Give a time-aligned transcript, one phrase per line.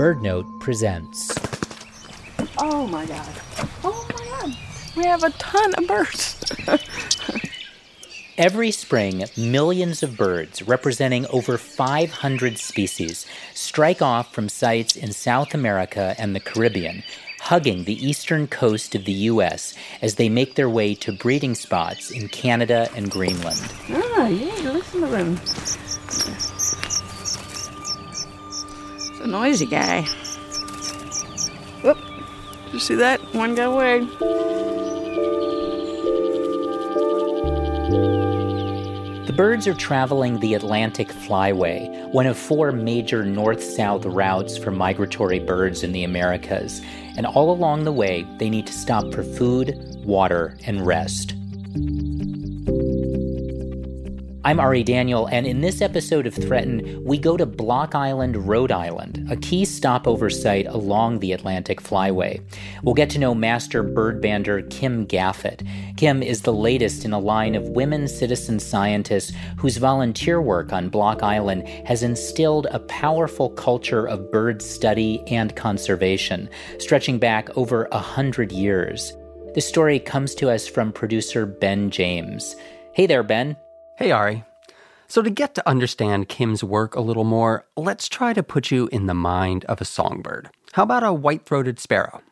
[0.00, 1.34] BirdNote presents.
[2.56, 3.28] Oh my god.
[3.84, 4.56] Oh my god.
[4.96, 6.42] We have a ton of birds.
[8.38, 15.52] Every spring, millions of birds, representing over 500 species, strike off from sites in South
[15.52, 17.02] America and the Caribbean,
[17.38, 19.74] hugging the eastern coast of the U.S.
[20.00, 23.70] as they make their way to breeding spots in Canada and Greenland.
[23.90, 26.59] ah, yeah, listen to them.
[29.20, 30.02] A noisy guy.
[31.82, 31.98] Whoop.
[32.64, 33.20] Did you see that?
[33.34, 34.00] One got away.
[39.26, 44.70] The birds are traveling the Atlantic Flyway, one of four major north south routes for
[44.70, 46.80] migratory birds in the Americas,
[47.16, 51.34] and all along the way, they need to stop for food, water, and rest.
[54.42, 58.72] I'm Ari Daniel, and in this episode of Threatened, we go to Block Island, Rhode
[58.72, 62.40] Island, a key stopover site along the Atlantic Flyway.
[62.82, 65.68] We'll get to know master birdbander Kim Gaffett.
[65.98, 70.88] Kim is the latest in a line of women citizen scientists whose volunteer work on
[70.88, 77.88] Block Island has instilled a powerful culture of bird study and conservation, stretching back over
[77.92, 79.14] a hundred years.
[79.54, 82.56] This story comes to us from producer Ben James.
[82.94, 83.58] Hey there, Ben.
[84.00, 84.44] Hey, Ari.
[85.08, 88.88] So, to get to understand Kim's work a little more, let's try to put you
[88.90, 90.48] in the mind of a songbird.
[90.72, 92.22] How about a white throated sparrow?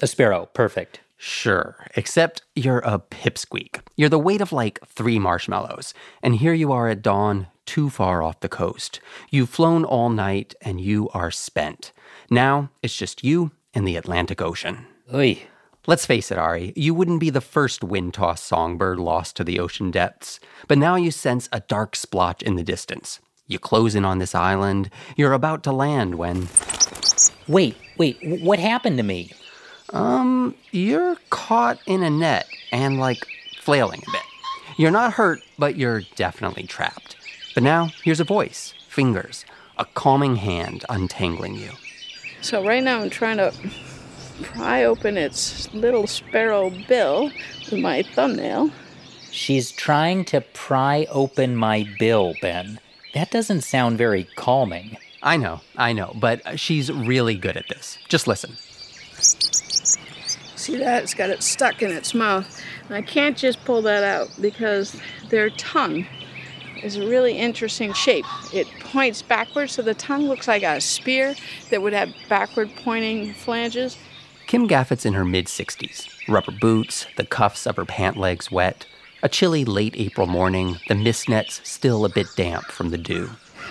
[0.00, 0.98] A sparrow, perfect.
[1.16, 3.82] Sure, except you're a pipsqueak.
[3.94, 5.94] You're the weight of like three marshmallows.
[6.24, 8.98] And here you are at dawn, too far off the coast.
[9.30, 11.92] You've flown all night and you are spent.
[12.30, 14.86] Now it's just you and the Atlantic Ocean.
[15.14, 15.46] Oy.
[15.88, 19.58] Let's face it, Ari, you wouldn't be the first wind tossed songbird lost to the
[19.58, 20.38] ocean depths.
[20.68, 23.18] But now you sense a dark splotch in the distance.
[23.48, 24.90] You close in on this island.
[25.16, 26.46] You're about to land when.
[27.48, 29.32] Wait, wait, what happened to me?
[29.90, 33.26] Um, you're caught in a net and like
[33.60, 34.22] flailing a bit.
[34.76, 37.16] You're not hurt, but you're definitely trapped.
[37.54, 39.44] But now, here's a voice, fingers,
[39.78, 41.72] a calming hand untangling you.
[42.40, 43.52] So right now I'm trying to
[44.42, 47.30] pry open its little sparrow bill
[47.70, 48.70] with my thumbnail.
[49.30, 52.78] She's trying to pry open my bill, Ben.
[53.14, 54.96] That doesn't sound very calming.
[55.22, 57.98] I know, I know, but she's really good at this.
[58.08, 58.56] Just listen.
[60.56, 61.02] See that?
[61.02, 62.60] It's got it stuck in its mouth.
[62.86, 66.06] And I can't just pull that out because their tongue
[66.82, 68.24] is a really interesting shape.
[68.52, 71.34] It points backwards, so the tongue looks like a spear
[71.70, 73.96] that would have backward pointing flanges.
[74.52, 76.28] Kim Gaffett's in her mid 60s.
[76.28, 78.84] Rubber boots, the cuffs of her pant legs wet.
[79.22, 83.30] A chilly late April morning, the mist nets still a bit damp from the dew.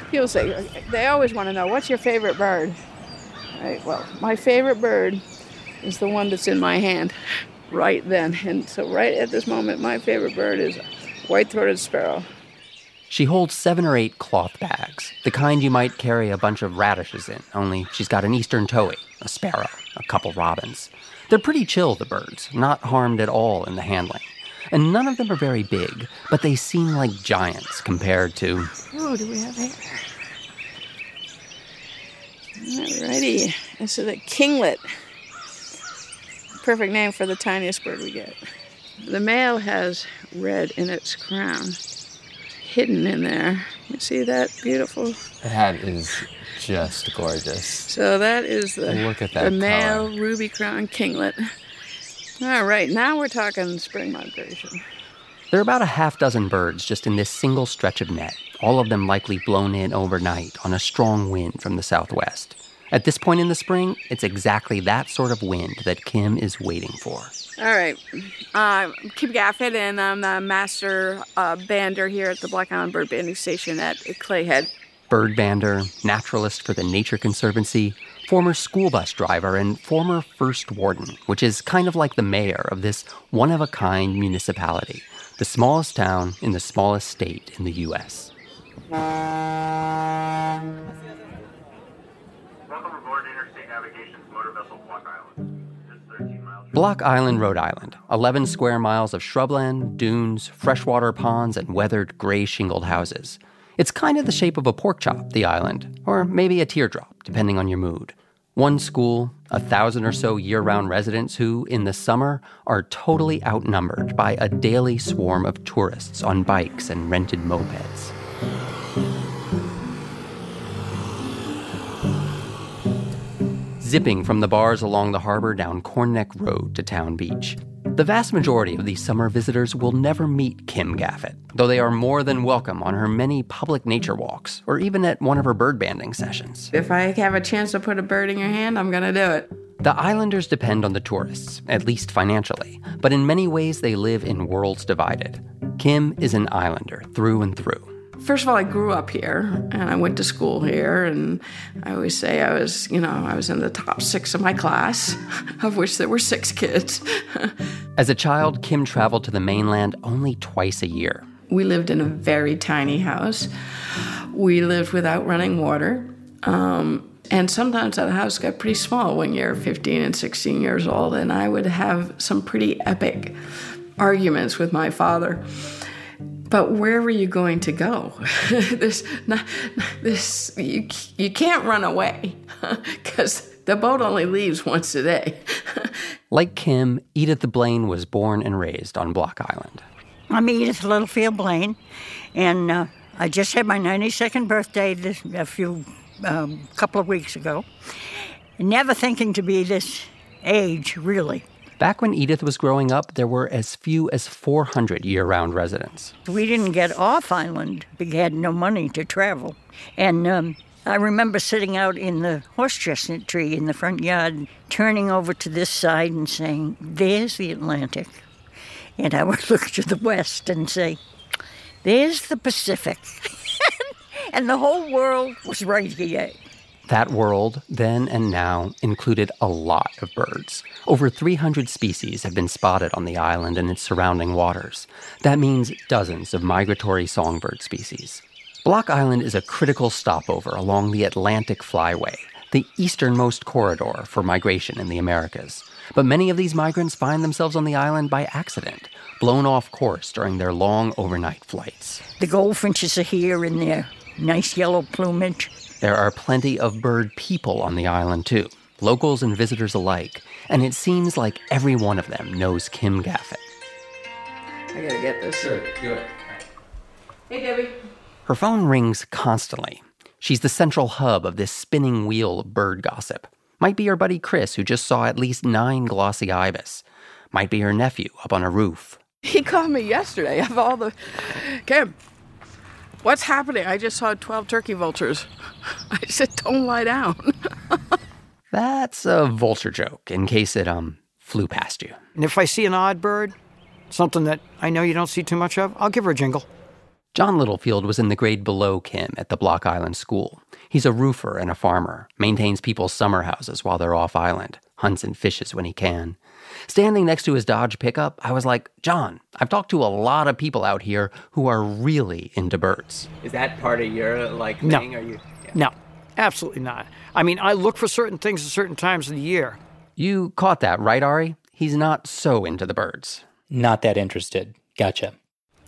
[0.10, 2.74] People say, they always want to know, what's your favorite bird?
[3.62, 5.22] Right, well, my favorite bird
[5.84, 7.14] is the one that's in my hand
[7.70, 8.36] right then.
[8.44, 10.78] And so, right at this moment, my favorite bird is
[11.28, 12.24] white throated sparrow.
[13.12, 16.78] She holds seven or eight cloth bags, the kind you might carry a bunch of
[16.78, 19.68] radishes in, only she's got an eastern towhee, a sparrow,
[19.98, 20.90] a couple robins.
[21.30, 24.22] They're pretty chill, the birds, not harmed at all in the handling.
[24.72, 28.66] And none of them are very big, but they seem like giants compared to.
[28.94, 29.68] Oh, do we have hair?
[32.64, 33.54] Alrighty.
[33.78, 34.78] This is a kinglet.
[36.64, 38.34] Perfect name for the tiniest bird we get.
[39.06, 41.74] The male has red in its crown,
[42.72, 43.66] hidden in there.
[43.90, 44.50] You see that?
[44.64, 45.14] Beautiful.
[45.44, 46.10] That is
[46.60, 47.66] just gorgeous.
[47.66, 50.22] So that is the, Look at that the male color.
[50.22, 51.34] ruby crown kinglet.
[52.42, 54.82] All right, now we're talking spring migration.
[55.52, 58.80] There are about a half dozen birds just in this single stretch of net, all
[58.80, 62.56] of them likely blown in overnight on a strong wind from the southwest.
[62.92, 66.60] At this point in the spring, it's exactly that sort of wind that Kim is
[66.60, 67.22] waiting for.
[67.58, 67.98] All right.
[68.54, 73.10] Uh, Kim Gaffett, and I'm the master uh, bander here at the Block Island Bird
[73.10, 74.70] Banding Station at Clayhead.
[75.08, 77.94] Bird bander, naturalist for the Nature Conservancy,
[78.28, 82.66] former school bus driver, and former first warden, which is kind of like the mayor
[82.72, 85.02] of this one of a kind municipality,
[85.38, 88.32] the smallest town in the smallest state in the U.S.
[96.74, 102.46] Block Island, Rhode Island, 11 square miles of shrubland, dunes, freshwater ponds, and weathered gray
[102.46, 103.40] shingled houses.
[103.78, 107.24] It's kind of the shape of a pork chop, the island, or maybe a teardrop,
[107.26, 108.14] depending on your mood.
[108.54, 113.44] One school, a thousand or so year round residents who, in the summer, are totally
[113.44, 118.14] outnumbered by a daily swarm of tourists on bikes and rented mopeds.
[123.92, 127.58] Zipping from the bars along the harbor down Corn Neck Road to Town Beach.
[127.84, 131.92] The vast majority of these summer visitors will never meet Kim Gaffett, though they are
[131.92, 135.54] more than welcome on her many public nature walks or even at one of her
[135.54, 136.72] bird banding sessions.
[136.72, 139.12] If I have a chance to put a bird in your hand, I'm going to
[139.12, 139.84] do it.
[139.84, 144.24] The islanders depend on the tourists, at least financially, but in many ways they live
[144.24, 145.44] in worlds divided.
[145.80, 147.91] Kim is an islander through and through.
[148.24, 151.42] First of all, I grew up here and I went to school here, and
[151.84, 154.54] I always say I was, you know, I was in the top six of my
[154.54, 155.16] class,
[155.64, 157.02] of which there were six kids.
[157.98, 161.24] As a child, Kim traveled to the mainland only twice a year.
[161.50, 163.48] We lived in a very tiny house.
[164.34, 166.08] We lived without running water.
[166.44, 171.16] Um, and sometimes that house got pretty small when you're 15 and 16 years old,
[171.16, 173.34] and I would have some pretty epic
[173.98, 175.44] arguments with my father.
[176.52, 178.14] But where were you going to go?
[178.50, 179.46] this, not,
[180.04, 180.88] this, you,
[181.18, 182.36] you can't run away
[182.86, 185.40] because the boat only leaves once a day.
[186.30, 189.82] like Kim, Edith Blaine was born and raised on Block Island.
[190.30, 191.78] I'm Edith Littlefield Blaine,
[192.36, 192.86] and uh,
[193.18, 195.86] I just had my 92nd birthday this, a few
[196.26, 197.64] um, couple of weeks ago.
[198.60, 200.02] Never thinking to be this
[200.44, 201.46] age, really.
[201.82, 206.14] Back when Edith was growing up, there were as few as 400 year round residents.
[206.28, 207.88] We didn't get off island.
[207.98, 209.56] We had no money to travel.
[209.98, 214.48] And um, I remember sitting out in the horse chestnut tree in the front yard,
[214.70, 218.08] turning over to this side and saying, There's the Atlantic.
[219.00, 221.00] And I would look to the west and say,
[221.82, 223.00] There's the Pacific.
[224.34, 226.30] and the whole world was right here.
[226.92, 230.62] That world, then and now, included a lot of birds.
[230.86, 234.88] Over 300 species have been spotted on the island and its surrounding waters.
[235.22, 238.22] That means dozens of migratory songbird species.
[238.66, 242.18] Block Island is a critical stopover along the Atlantic Flyway,
[242.52, 245.64] the easternmost corridor for migration in the Americas.
[245.96, 248.90] But many of these migrants find themselves on the island by accident,
[249.22, 252.02] blown off course during their long overnight flights.
[252.20, 253.88] The goldfinches are here in their
[254.20, 255.50] nice yellow plumage.
[255.82, 258.48] There are plenty of bird people on the island, too,
[258.82, 263.38] locals and visitors alike, and it seems like every one of them knows Kim Gaffett.
[264.70, 265.36] I gotta get this.
[265.36, 266.08] Sure, do it.
[267.30, 267.70] Hey, Debbie.
[268.26, 269.82] Her phone rings constantly.
[270.20, 273.26] She's the central hub of this spinning wheel of bird gossip.
[273.60, 276.84] Might be her buddy Chris, who just saw at least nine glossy ibis.
[277.32, 279.00] Might be her nephew up on a roof.
[279.24, 280.94] He called me yesterday of all the.
[281.66, 281.96] Kim,
[283.04, 283.66] What's happening?
[283.66, 285.26] I just saw 12 turkey vultures.
[285.92, 287.16] I said, don't lie down.
[288.52, 291.94] That's a vulture joke in case it um flew past you.
[292.16, 293.34] And if I see an odd bird,
[293.90, 296.44] something that I know you don't see too much of, I'll give her a jingle.
[297.14, 300.42] John Littlefield was in the grade below Kim at the Block Island School.
[300.70, 305.04] He's a roofer and a farmer, maintains people's summer houses while they're off island, hunts
[305.04, 306.16] and fishes when he can.
[306.68, 310.28] Standing next to his Dodge pickup, I was like, John, I've talked to a lot
[310.28, 313.08] of people out here who are really into birds.
[313.24, 314.80] Is that part of your like No.
[314.80, 314.96] thing?
[314.96, 315.20] Are you?
[315.46, 315.52] Yeah.
[315.56, 315.70] No,
[316.18, 316.86] absolutely not.
[317.16, 319.58] I mean, I look for certain things at certain times of the year.
[319.96, 321.36] You caught that, right, Ari?
[321.52, 323.24] He's not so into the birds.
[323.50, 324.56] Not that interested.
[324.78, 325.14] Gotcha.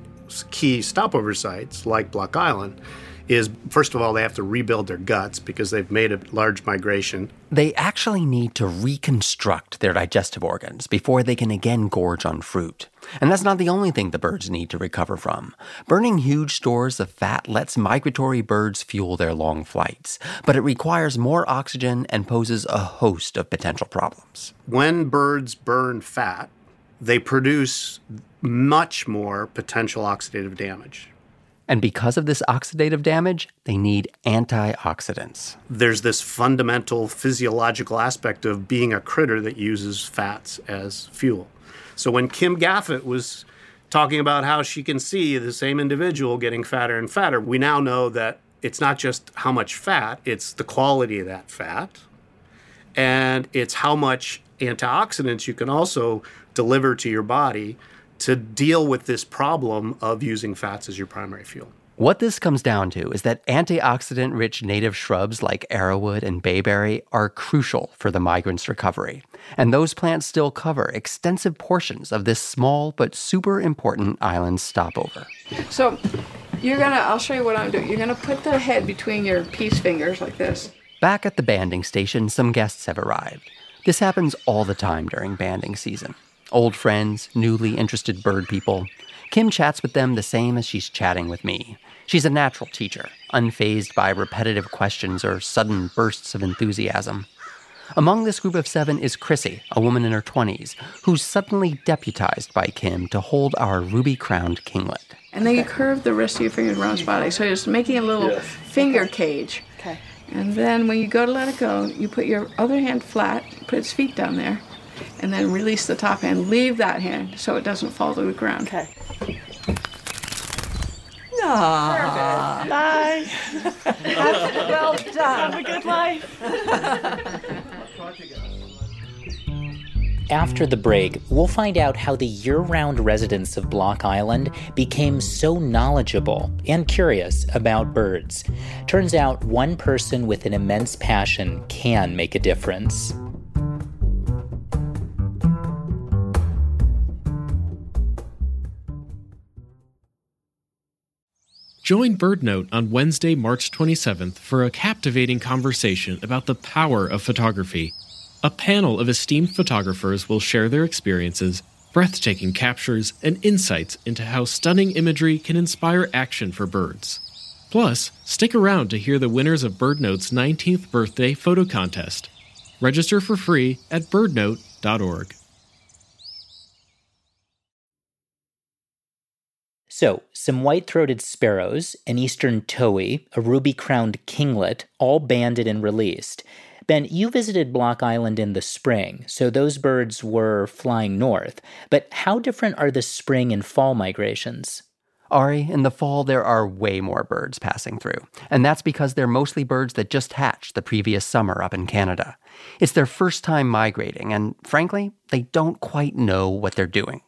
[0.52, 2.82] key stopover sites, like Block Island,
[3.28, 6.66] is first of all, they have to rebuild their guts because they've made a large
[6.66, 7.32] migration.
[7.52, 12.90] They actually need to reconstruct their digestive organs before they can again gorge on fruit.
[13.22, 15.56] And that's not the only thing the birds need to recover from.
[15.88, 21.18] Burning huge stores of fat lets migratory birds fuel their long flights, but it requires
[21.18, 24.54] more oxygen and poses a host of potential problems.
[24.66, 26.50] When birds burn fat,
[27.00, 28.00] they produce
[28.42, 31.10] much more potential oxidative damage.
[31.68, 35.56] And because of this oxidative damage, they need antioxidants.
[35.70, 41.48] There's this fundamental physiological aspect of being a critter that uses fats as fuel.
[42.04, 43.46] So when Kim Gaffett was
[43.90, 47.80] talking about how she can see the same individual getting fatter and fatter, we now
[47.80, 52.02] know that it's not just how much fat, it's the quality of that fat.
[52.94, 56.24] And it's how much antioxidants you can also
[56.54, 57.78] deliver to your body
[58.20, 61.72] to deal with this problem of using fats as your primary fuel.
[61.96, 67.04] What this comes down to is that antioxidant rich native shrubs like arrowwood and bayberry
[67.12, 69.22] are crucial for the migrant's recovery.
[69.58, 75.28] And those plants still cover extensive portions of this small but super important island stopover.
[75.70, 76.00] So
[76.64, 77.88] you're gonna, I'll show you what I'm doing.
[77.88, 80.72] You're gonna put the head between your peace fingers like this.
[81.00, 83.52] Back at the banding station, some guests have arrived.
[83.86, 86.16] This happens all the time during banding season.
[86.52, 88.88] Old friends, newly interested bird people.
[89.34, 91.76] Kim chats with them the same as she's chatting with me.
[92.06, 97.26] She's a natural teacher, unfazed by repetitive questions or sudden bursts of enthusiasm.
[97.98, 102.54] Among this group of seven is Chrissy, a woman in her 20s, who's suddenly deputized
[102.54, 105.16] by Kim to hold our ruby crowned kinglet.
[105.32, 107.32] And then you curve the rest of your fingers around its body.
[107.32, 109.64] So you're just making a little finger cage.
[109.80, 109.98] Okay.
[110.32, 113.44] And then when you go to let it go, you put your other hand flat,
[113.66, 114.62] put its feet down there,
[115.20, 116.50] and then release the top hand.
[116.50, 118.68] Leave that hand so it doesn't fall to the ground.
[118.68, 118.90] Okay.
[122.70, 123.26] Bye.
[124.06, 125.52] Well done.
[125.52, 126.42] Have a good life.
[130.30, 135.20] After the break, we'll find out how the year round residents of Block Island became
[135.20, 138.46] so knowledgeable and curious about birds.
[138.88, 143.14] Turns out one person with an immense passion can make a difference.
[151.84, 157.92] Join BirdNote on Wednesday, March 27th for a captivating conversation about the power of photography.
[158.42, 164.46] A panel of esteemed photographers will share their experiences, breathtaking captures, and insights into how
[164.46, 167.20] stunning imagery can inspire action for birds.
[167.70, 172.30] Plus, stick around to hear the winners of BirdNote's 19th birthday photo contest.
[172.80, 175.36] Register for free at birdnote.org.
[179.96, 185.84] So, some white throated sparrows, an eastern towhee, a ruby crowned kinglet, all banded and
[185.84, 186.44] released.
[186.88, 191.62] Ben, you visited Block Island in the spring, so those birds were flying north.
[191.92, 194.82] But how different are the spring and fall migrations?
[195.30, 198.28] Ari, in the fall, there are way more birds passing through.
[198.50, 202.36] And that's because they're mostly birds that just hatched the previous summer up in Canada.
[202.80, 207.22] It's their first time migrating, and frankly, they don't quite know what they're doing.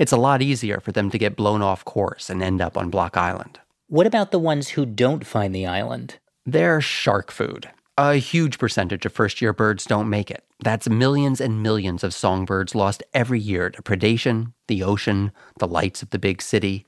[0.00, 2.88] It's a lot easier for them to get blown off course and end up on
[2.88, 3.60] Block Island.
[3.88, 6.16] What about the ones who don't find the island?
[6.46, 7.68] They're shark food.
[7.98, 10.42] A huge percentage of first year birds don't make it.
[10.58, 16.02] That's millions and millions of songbirds lost every year to predation, the ocean, the lights
[16.02, 16.86] of the big city.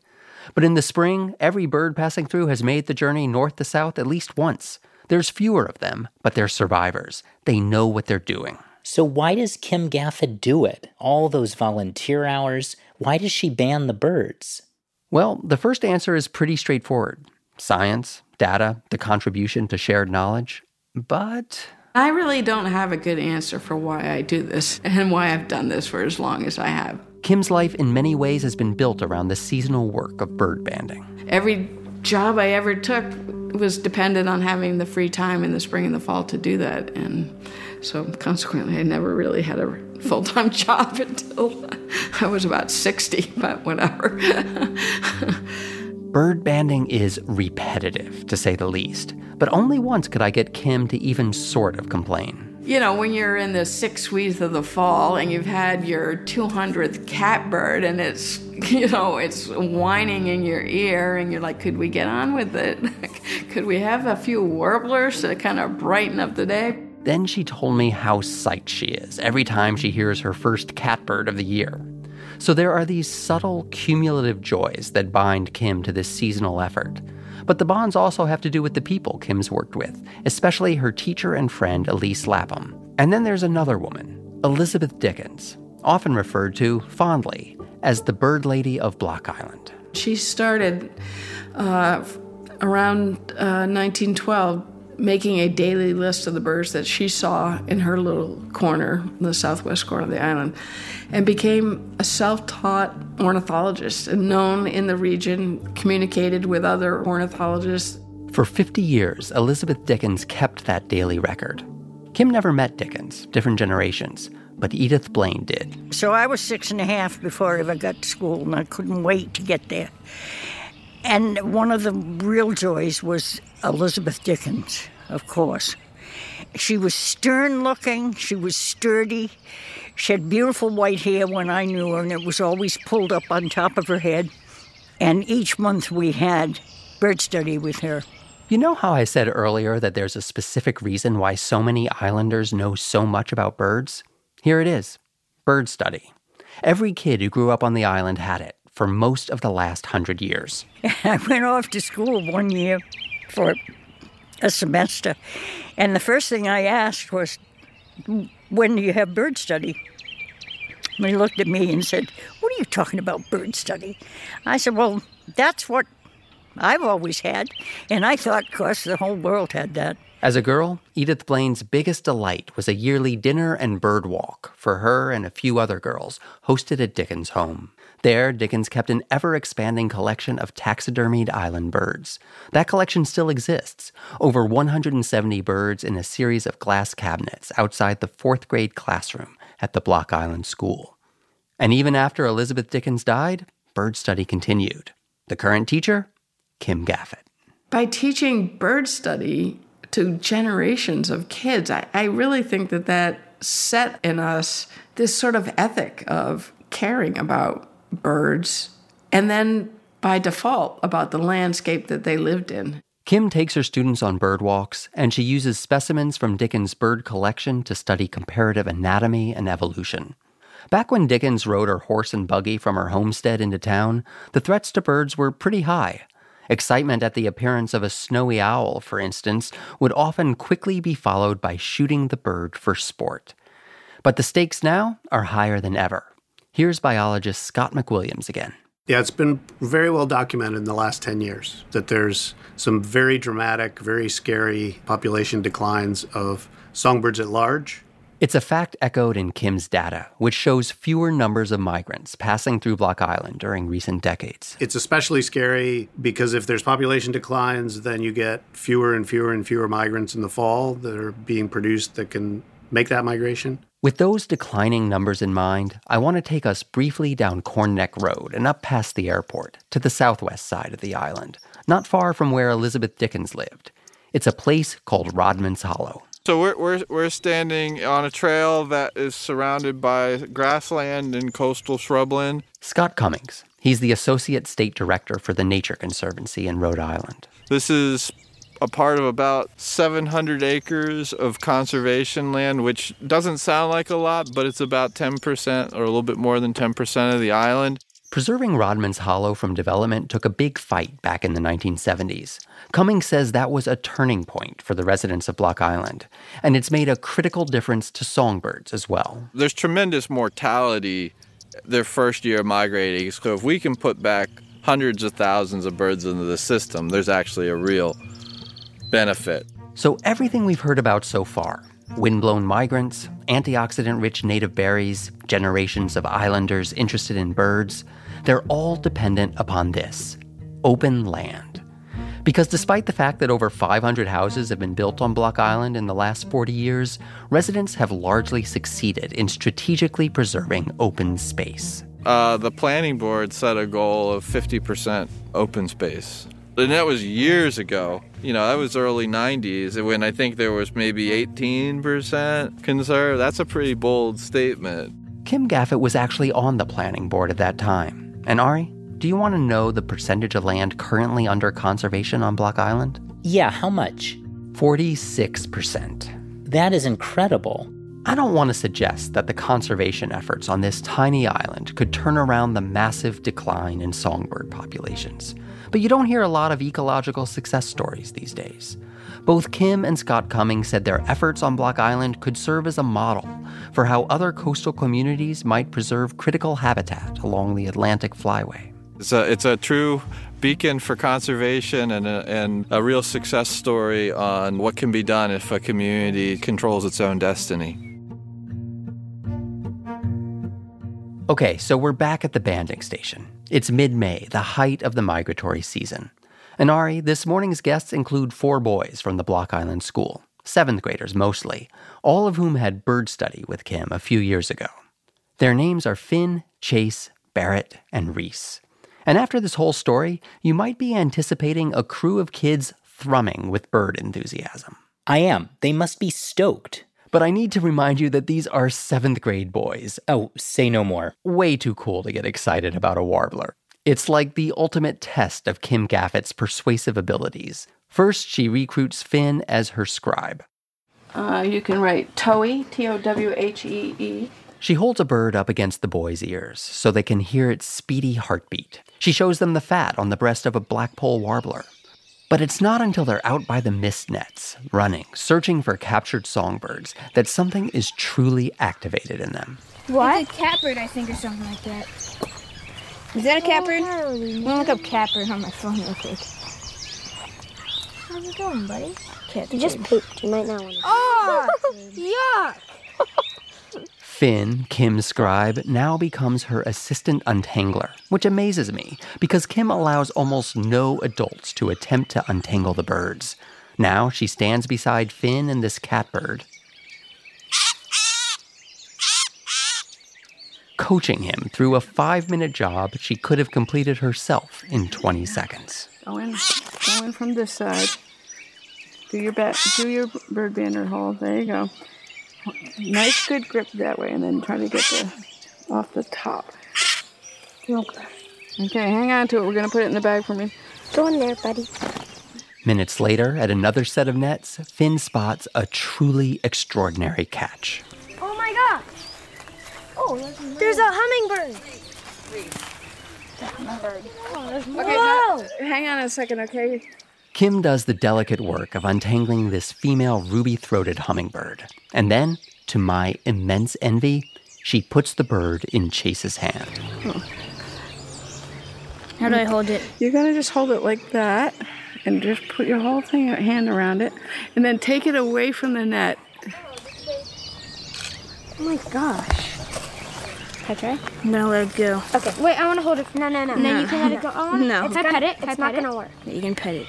[0.55, 3.99] But in the spring, every bird passing through has made the journey north to south
[3.99, 4.79] at least once.
[5.09, 7.23] There's fewer of them, but they're survivors.
[7.45, 8.57] They know what they're doing.
[8.85, 10.91] So, why does Kim Gaffett do it?
[10.99, 12.75] All those volunteer hours?
[13.03, 14.63] Why does she ban the birds?
[15.11, 17.27] Well, the first answer is pretty straightforward
[17.59, 20.63] science, data, the contribution to shared knowledge.
[20.95, 21.67] But.
[21.95, 25.49] I really don't have a good answer for why I do this and why I've
[25.49, 26.99] done this for as long as I have.
[27.23, 31.05] Kim's life, in many ways, has been built around the seasonal work of bird banding.
[31.29, 31.69] Every
[32.03, 33.05] job I ever took
[33.53, 36.57] was dependent on having the free time in the spring and the fall to do
[36.59, 36.91] that.
[36.97, 37.33] And
[37.81, 39.67] so, consequently, I never really had a
[40.03, 41.69] full time job until
[42.21, 44.19] I was about 60, but whatever.
[46.13, 50.87] Bird banding is repetitive, to say the least, but only once could I get Kim
[50.89, 52.53] to even sort of complain.
[52.65, 56.19] You know, when you're in the sixth week of the fall and you've had your
[56.19, 58.39] 200th catbird and it's,
[58.71, 62.55] you know, it's whining in your ear and you're like, could we get on with
[62.55, 62.79] it?
[63.51, 66.79] could we have a few warblers to kind of brighten up the day?
[67.05, 71.29] Then she told me how psyched she is every time she hears her first catbird
[71.29, 71.81] of the year.
[72.39, 77.01] So there are these subtle cumulative joys that bind Kim to this seasonal effort.
[77.45, 80.93] But the bonds also have to do with the people Kim's worked with, especially her
[80.93, 82.79] teacher and friend Elise Lapham.
[82.99, 88.79] And then there's another woman, Elizabeth Dickens, often referred to fondly as the Bird Lady
[88.79, 89.73] of Block Island.
[89.93, 90.91] She started
[91.55, 92.05] uh,
[92.61, 94.65] around uh, 1912
[95.03, 99.35] making a daily list of the birds that she saw in her little corner, the
[99.35, 100.55] southwest corner of the island,
[101.11, 107.99] and became a self taught ornithologist and known in the region, communicated with other ornithologists.
[108.33, 111.65] For 50 years, Elizabeth Dickens kept that daily record.
[112.15, 115.95] Kim never met Dickens, different generations, but Edith Blaine did.
[115.95, 118.65] So I was six and a half before I ever got to school, and I
[118.65, 119.91] couldn't wait to get there.
[121.05, 125.77] And one of the real joys was Elizabeth Dickens, of course.
[126.55, 129.31] She was stern looking, she was sturdy,
[129.95, 133.25] she had beautiful white hair when I knew her, and it was always pulled up
[133.31, 134.31] on top of her head.
[135.01, 136.61] And each month we had
[137.01, 138.03] bird study with her.
[138.49, 142.53] You know how I said earlier that there's a specific reason why so many islanders
[142.53, 144.05] know so much about birds?
[144.43, 144.99] Here it is
[145.45, 146.13] bird study.
[146.63, 149.87] Every kid who grew up on the island had it for most of the last
[149.87, 150.65] hundred years.
[151.05, 152.79] I went off to school one year
[153.29, 153.55] for
[154.43, 155.15] a semester,
[155.77, 157.39] and the first thing I asked was,
[158.51, 159.81] When do you have bird study?
[160.99, 163.99] And he looked at me and said, What are you talking about, bird study?
[164.45, 165.03] I said, Well,
[165.37, 165.87] that's what
[166.57, 167.49] I've always had.
[167.91, 169.97] And I thought, of course, the whole world had that.
[170.21, 174.79] As a girl, Edith Blaine's biggest delight was a yearly dinner and bird walk for
[174.79, 177.73] her and a few other girls, hosted at Dickens' home.
[178.03, 182.19] There, Dickens kept an ever expanding collection of taxidermied island birds.
[182.51, 188.09] That collection still exists over 170 birds in a series of glass cabinets outside the
[188.09, 190.99] fourth grade classroom at the Block Island School.
[191.61, 194.91] And even after Elizabeth Dickens died, bird study continued.
[195.29, 196.11] The current teacher?
[196.59, 197.27] Kim Gaffett.
[197.71, 199.61] By teaching bird study
[199.93, 205.37] to generations of kids, I, I really think that that set in us this sort
[205.37, 208.71] of ethic of caring about birds,
[209.11, 212.83] and then by default about the landscape that they lived in.
[213.05, 217.63] Kim takes her students on bird walks, and she uses specimens from Dickens' bird collection
[217.65, 220.15] to study comparative anatomy and evolution.
[220.71, 224.71] Back when Dickens rode her horse and buggy from her homestead into town, the threats
[224.73, 226.03] to birds were pretty high.
[226.49, 229.51] Excitement at the appearance of a snowy owl, for instance,
[229.81, 233.35] would often quickly be followed by shooting the bird for sport.
[234.03, 236.12] But the stakes now are higher than ever.
[236.55, 238.53] Here's biologist Scott McWilliams again.
[238.87, 243.17] Yeah, it's been very well documented in the last 10 years that there's some very
[243.17, 247.85] dramatic, very scary population declines of songbirds at large.
[248.21, 252.77] It's a fact echoed in Kim's data, which shows fewer numbers of migrants passing through
[252.77, 254.59] Block Island during recent decades.
[254.61, 259.47] It's especially scary because if there's population declines, then you get fewer and fewer and
[259.47, 263.65] fewer migrants in the fall that are being produced that can make that migration.
[263.83, 267.97] With those declining numbers in mind, I want to take us briefly down Corn Neck
[267.97, 272.15] Road and up past the airport to the southwest side of the island, not far
[272.15, 273.73] from where Elizabeth Dickens lived.
[274.13, 276.05] It's a place called Rodman's Hollow.
[276.25, 281.77] So we're, we're, we're standing on a trail that is surrounded by grassland and coastal
[281.77, 282.43] shrubland.
[282.61, 283.43] Scott Cummings.
[283.59, 287.27] He's the Associate State Director for the Nature Conservancy in Rhode Island.
[287.49, 288.13] This is
[288.63, 294.31] a part of about 700 acres of conservation land, which doesn't sound like a lot,
[294.35, 297.81] but it's about 10% or a little bit more than 10% of the island.
[298.11, 302.39] Preserving Rodman's Hollow from development took a big fight back in the 1970s.
[302.73, 306.07] Cummings says that was a turning point for the residents of Block Island,
[306.43, 309.29] and it's made a critical difference to songbirds as well.
[309.35, 311.15] There's tremendous mortality
[311.65, 314.29] their first year migrating, so if we can put back
[314.63, 317.97] hundreds of thousands of birds into the system, there's actually a real
[318.93, 319.49] benefit.
[319.75, 321.65] So, everything we've heard about so far
[321.97, 327.85] windblown migrants, antioxidant rich native berries, generations of islanders interested in birds
[328.25, 330.17] they're all dependent upon this
[330.65, 331.61] open land.
[332.23, 335.87] Because despite the fact that over 500 houses have been built on Block Island in
[335.87, 337.01] the last 40 years,
[337.31, 341.83] residents have largely succeeded in strategically preserving open space.
[342.07, 346.29] Uh, the planning board set a goal of 50% open space.
[346.57, 348.03] And that was years ago.
[348.23, 353.21] You know, that was early 90s when I think there was maybe 18% conserved.
[353.21, 354.95] That's a pretty bold statement.
[355.25, 358.23] Kim Gaffett was actually on the planning board at that time.
[358.25, 362.37] And Ari, do you want to know the percentage of land currently under conservation on
[362.37, 363.01] Block Island?
[363.25, 364.17] Yeah, how much?
[364.53, 366.49] 46%.
[366.49, 367.69] That is incredible.
[368.07, 372.17] I don't want to suggest that the conservation efforts on this tiny island could turn
[372.17, 375.35] around the massive decline in songbird populations.
[375.71, 378.77] But you don't hear a lot of ecological success stories these days.
[379.25, 382.83] Both Kim and Scott Cummings said their efforts on Block Island could serve as a
[382.83, 383.29] model
[383.73, 388.73] for how other coastal communities might preserve critical habitat along the Atlantic Flyway.
[388.99, 390.03] It's a, it's a true
[390.41, 395.31] beacon for conservation and a, and a real success story on what can be done
[395.31, 397.92] if a community controls its own destiny.
[401.33, 403.27] Okay, so we're back at the banding station.
[403.51, 406.11] It's mid May, the height of the migratory season.
[406.59, 411.15] And Ari, this morning's guests include four boys from the Block Island School, seventh graders
[411.15, 411.71] mostly,
[412.03, 414.67] all of whom had bird study with Kim a few years ago.
[415.39, 418.61] Their names are Finn, Chase, Barrett, and Reese.
[419.07, 423.71] And after this whole story, you might be anticipating a crew of kids thrumming with
[423.71, 424.77] bird enthusiasm.
[425.07, 425.49] I am.
[425.63, 426.85] They must be stoked.
[427.13, 430.01] But I need to remind you that these are seventh grade boys.
[430.09, 431.15] Oh, say no more.
[431.23, 433.55] Way too cool to get excited about a warbler.
[433.85, 437.67] It's like the ultimate test of Kim Gaffett's persuasive abilities.
[437.89, 440.43] First, she recruits Finn as her scribe.
[441.15, 444.31] Uh, you can write Towhee, T O W H E E.
[444.59, 448.15] She holds a bird up against the boys' ears so they can hear its speedy
[448.15, 448.81] heartbeat.
[448.99, 451.67] She shows them the fat on the breast of a blackpoll warbler.
[452.33, 456.95] But it's not until they're out by the mist nets, running, searching for captured songbirds,
[457.13, 459.59] that something is truly activated in them.
[459.89, 460.23] What?
[460.23, 461.87] It's a catbird, I think, or something like that.
[463.15, 463.83] Is that a catbird?
[463.83, 466.19] I'm gonna look up catbird on my phone real quick.
[468.09, 468.95] How's it going, buddy?
[469.29, 470.23] Cat You just pooped.
[470.23, 470.81] You might not want to.
[470.87, 471.49] Oh,
[471.91, 472.72] yuck!
[474.23, 480.55] Finn, Kim's scribe, now becomes her assistant untangler, which amazes me because Kim allows almost
[480.55, 483.35] no adults to attempt to untangle the birds.
[483.79, 486.45] Now she stands beside Finn and this catbird,
[490.77, 495.89] coaching him through a five minute job she could have completed herself in 20 seconds.
[496.05, 496.37] Go in,
[496.87, 497.89] go in from this side.
[499.11, 501.13] Do your bat, do your bird bander hole.
[501.15, 501.71] There you go.
[502.79, 505.13] Nice, good grip that way, and then try to get the
[505.71, 506.53] off the top.
[507.69, 508.05] Okay.
[508.61, 509.47] Okay, hang on to it.
[509.47, 510.53] We're gonna put it in the bag for me.
[510.93, 511.67] Go in there, buddy.
[512.65, 517.83] Minutes later, at another set of nets, Finn spots a truly extraordinary catch.
[518.21, 518.85] Oh my gosh!
[519.97, 520.17] Oh,
[520.59, 521.57] there's a hummingbird.
[523.43, 525.37] Okay, Whoa!
[525.37, 526.83] now, hang on a second, okay?
[527.33, 531.65] Kim does the delicate work of untangling this female ruby throated hummingbird.
[531.95, 534.31] And then, to my immense envy,
[534.63, 536.69] she puts the bird in Chase's hand.
[539.19, 539.83] How do I hold it?
[539.99, 541.55] You're gonna just hold it like that,
[542.05, 544.13] and just put your whole thing hand around it,
[544.55, 546.19] and then take it away from the net.
[548.59, 549.49] Oh my gosh.
[550.65, 550.99] Can I try?
[551.25, 552.03] I'm gonna let it go.
[552.15, 552.33] Okay.
[552.43, 553.13] Wait, I want to hold it.
[553.15, 553.55] No, no, no.
[553.55, 553.63] No.
[553.63, 554.29] then you can let it go.
[554.29, 554.85] I wanna, No.
[554.85, 555.39] It's Can I pet it?
[555.39, 555.83] Can It's not it?
[555.83, 556.11] gonna work.
[556.27, 556.87] You can pet it.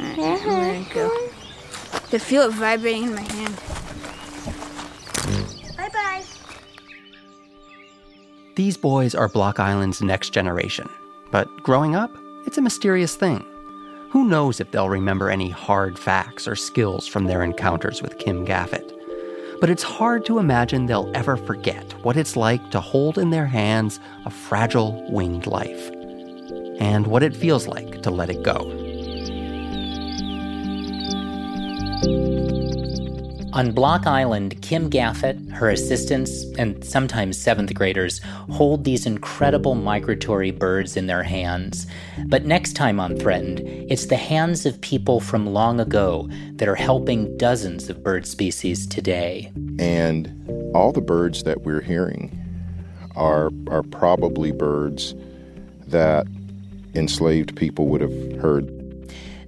[0.00, 1.10] Alright, I'm gonna
[1.92, 3.54] let it feel it vibrating in my hand.
[5.76, 6.24] Bye bye.
[8.56, 10.88] These boys are Block Island's next generation.
[11.30, 12.10] But growing up,
[12.46, 13.44] it's a mysterious thing.
[14.10, 18.46] Who knows if they'll remember any hard facts or skills from their encounters with Kim
[18.46, 18.90] Gaffett?
[19.60, 23.46] But it's hard to imagine they'll ever forget what it's like to hold in their
[23.46, 25.90] hands a fragile winged life
[26.80, 28.79] and what it feels like to let it go.
[33.52, 40.52] On Block Island, Kim Gaffett, her assistants, and sometimes seventh graders hold these incredible migratory
[40.52, 41.88] birds in their hands.
[42.26, 43.60] But next time on Threatened,
[43.90, 48.86] it's the hands of people from long ago that are helping dozens of bird species
[48.86, 49.50] today.
[49.80, 52.30] And all the birds that we're hearing
[53.16, 55.16] are, are probably birds
[55.88, 56.28] that
[56.94, 58.70] enslaved people would have heard.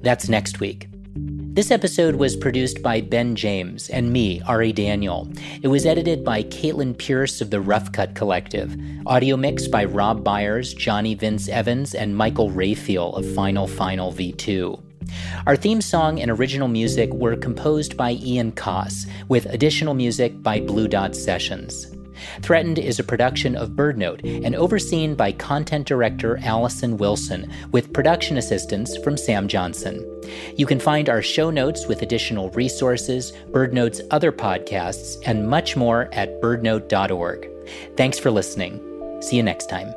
[0.02, 0.88] That's next week.
[1.54, 5.28] This episode was produced by Ben James and me, Ari Daniel.
[5.60, 8.74] It was edited by Caitlin Pierce of the Rough Cut Collective.
[9.04, 14.80] Audio mixed by Rob Byers, Johnny Vince Evans, and Michael Rayfield of Final Final V2.
[15.46, 20.58] Our theme song and original music were composed by Ian Coss, with additional music by
[20.58, 21.91] Blue Dot Sessions.
[22.42, 28.36] Threatened is a production of BirdNote and overseen by content director Allison Wilson, with production
[28.36, 30.04] assistance from Sam Johnson.
[30.56, 36.08] You can find our show notes with additional resources, BirdNote's other podcasts, and much more
[36.12, 37.48] at birdnote.org.
[37.96, 38.80] Thanks for listening.
[39.22, 39.94] See you next time.